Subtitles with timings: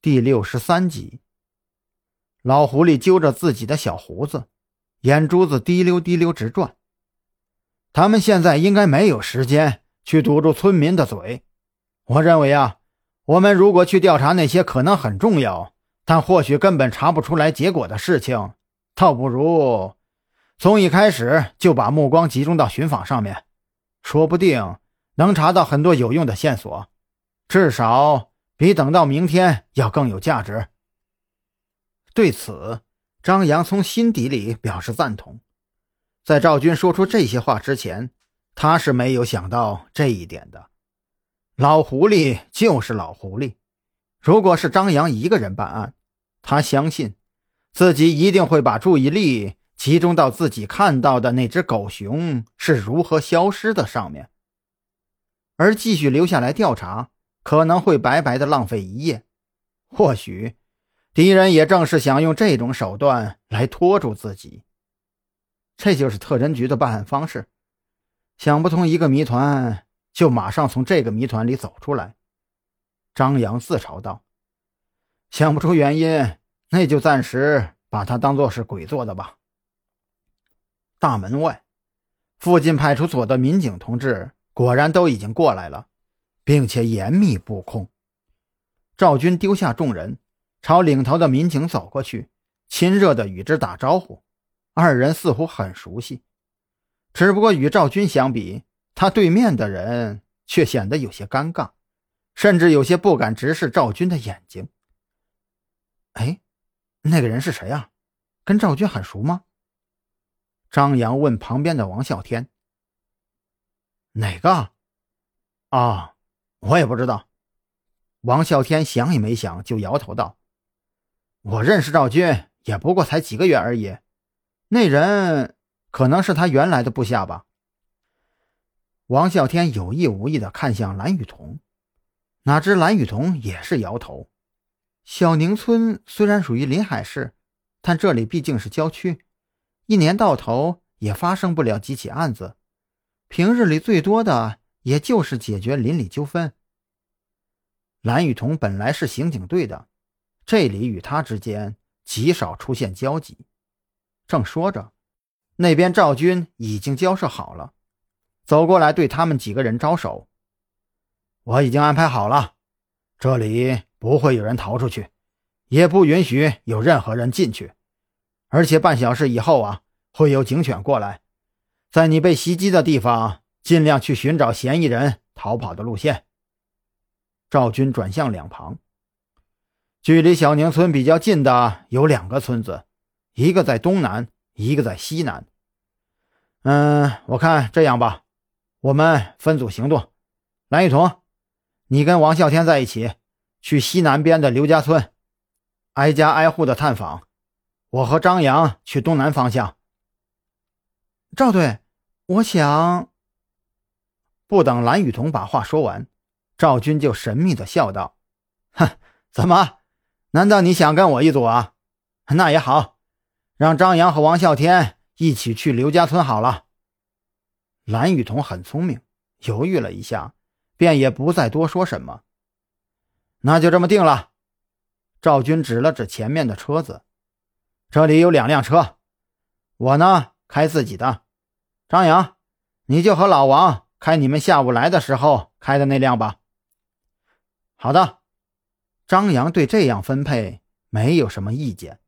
[0.00, 1.18] 第六十三集，
[2.42, 4.44] 老狐狸揪着自己的小胡子，
[5.00, 6.76] 眼珠子滴溜滴溜直转。
[7.92, 11.42] 他们现在应该没有时间去堵住村民的嘴。
[12.04, 12.76] 我认为啊，
[13.24, 15.74] 我们如果去调查那些可能很重要，
[16.04, 18.52] 但或许根本查不出来结果的事情，
[18.94, 19.94] 倒不如
[20.58, 23.42] 从一开始就把目光集中到寻访上面，
[24.04, 24.76] 说不定
[25.16, 26.88] 能查到很多有用的线索，
[27.48, 28.30] 至少。
[28.58, 30.66] 比等到明天要更有价值。
[32.12, 32.82] 对此，
[33.22, 35.40] 张扬从心底里表示赞同。
[36.24, 38.10] 在赵军说出这些话之前，
[38.56, 40.70] 他是没有想到这一点的。
[41.54, 43.54] 老狐狸就是老狐狸，
[44.20, 45.94] 如果是张扬一个人办案，
[46.42, 47.14] 他相信
[47.72, 54.30] 自己一定会把注意力集中到自己看到的那只狗熊是如何消失的上面，
[55.56, 57.10] 而继续留下来调查。
[57.42, 59.24] 可能会白白的浪费一夜，
[59.88, 60.56] 或许
[61.14, 64.64] 敌人也正是想用这种手段来拖住自己。
[65.76, 67.46] 这就是特侦局的办案方式，
[68.36, 72.16] 想不通一个谜团，就马上从这个谜团里走出来。
[73.14, 74.24] 张扬自嘲道
[75.30, 76.36] ：“想不出原因，
[76.70, 79.36] 那就暂时把它当做是鬼做的吧。”
[80.98, 81.62] 大门外，
[82.38, 85.86] 附近派出所的民警同志果然都已经过来了。
[86.48, 87.90] 并且严密布控。
[88.96, 90.16] 赵军丢下众人，
[90.62, 92.30] 朝领头的民警走过去，
[92.68, 94.24] 亲热地与之打招呼。
[94.72, 96.22] 二人似乎很熟悉，
[97.12, 98.62] 只不过与赵军相比，
[98.94, 101.72] 他对面的人却显得有些尴尬，
[102.34, 104.70] 甚至有些不敢直视赵军的眼睛。
[106.12, 106.40] 哎，
[107.02, 107.90] 那个人是谁啊？
[108.42, 109.44] 跟赵军很熟吗？
[110.70, 112.48] 张扬问旁边的王啸天。
[114.12, 114.70] 哪个？
[115.68, 116.14] 啊？
[116.60, 117.28] 我也不知道，
[118.22, 120.36] 王啸天想也没想就摇头道
[121.42, 123.96] ：“我认识赵军，也不过才几个月而已。
[124.68, 125.54] 那人
[125.92, 127.44] 可能是他原来的部下吧。”
[129.06, 131.60] 王啸天有意无意的看向蓝雨桐，
[132.42, 134.28] 哪知蓝雨桐也是摇头。
[135.04, 137.34] 小宁村虽然属于临海市，
[137.80, 139.24] 但这里毕竟是郊区，
[139.86, 142.56] 一年到头也发生不了几起案子，
[143.28, 144.58] 平日里最多的。
[144.82, 146.54] 也就是解决邻里纠纷。
[148.02, 149.88] 蓝雨桐本来是刑警队的，
[150.46, 153.38] 这里与他之间极少出现交集。
[154.26, 154.92] 正说着，
[155.56, 157.72] 那边赵军已经交涉好了，
[158.44, 160.28] 走过来对他们几个人招手
[161.44, 162.54] ：“我已经安排好了，
[163.18, 165.08] 这里不会有人逃出去，
[165.68, 167.72] 也不允许有任何人进去。
[168.48, 169.82] 而且半小时以后啊，
[170.12, 171.20] 会有警犬过来，
[171.90, 176.24] 在你被袭击的地方。”尽量去寻找嫌疑人逃跑的路线。
[177.50, 178.78] 赵军转向两旁，
[180.02, 182.84] 距离小宁村比较近的有两个村子，
[183.34, 185.46] 一个在东南，一个在西南。
[186.62, 188.24] 嗯，我看这样吧，
[188.80, 190.12] 我们分组行动。
[190.68, 191.22] 蓝雨桐，
[191.86, 193.14] 你跟王啸天在一起，
[193.60, 195.12] 去西南边的刘家村，
[195.94, 197.26] 挨家挨户的探访。
[197.90, 199.76] 我和张扬去东南方向。
[201.34, 201.78] 赵队，
[202.26, 203.08] 我想。
[204.46, 206.06] 不等蓝雨桐把话说完，
[206.58, 208.16] 赵军就神秘的笑道
[208.74, 208.98] ：“哼，
[209.30, 209.78] 怎么？
[210.32, 211.74] 难道你想跟我一组啊？
[212.30, 212.98] 那也好，
[213.56, 216.64] 让张扬和王啸天一起去刘家村好了。”
[217.86, 219.00] 蓝雨桐很聪明，
[219.38, 220.34] 犹豫了一下，
[220.76, 222.22] 便也不再多说什么。
[223.42, 224.30] 那就这么定了。
[225.22, 227.02] 赵军指了指前面的车子
[227.88, 228.96] ：“这里有两辆车，
[229.76, 231.22] 我呢开自己的，
[231.88, 232.36] 张扬，
[232.86, 236.36] 你就和老王。”开你们下午来的时候开的那辆吧。
[237.80, 238.18] 好的，
[239.06, 242.00] 张扬对这样分配没有什么意见。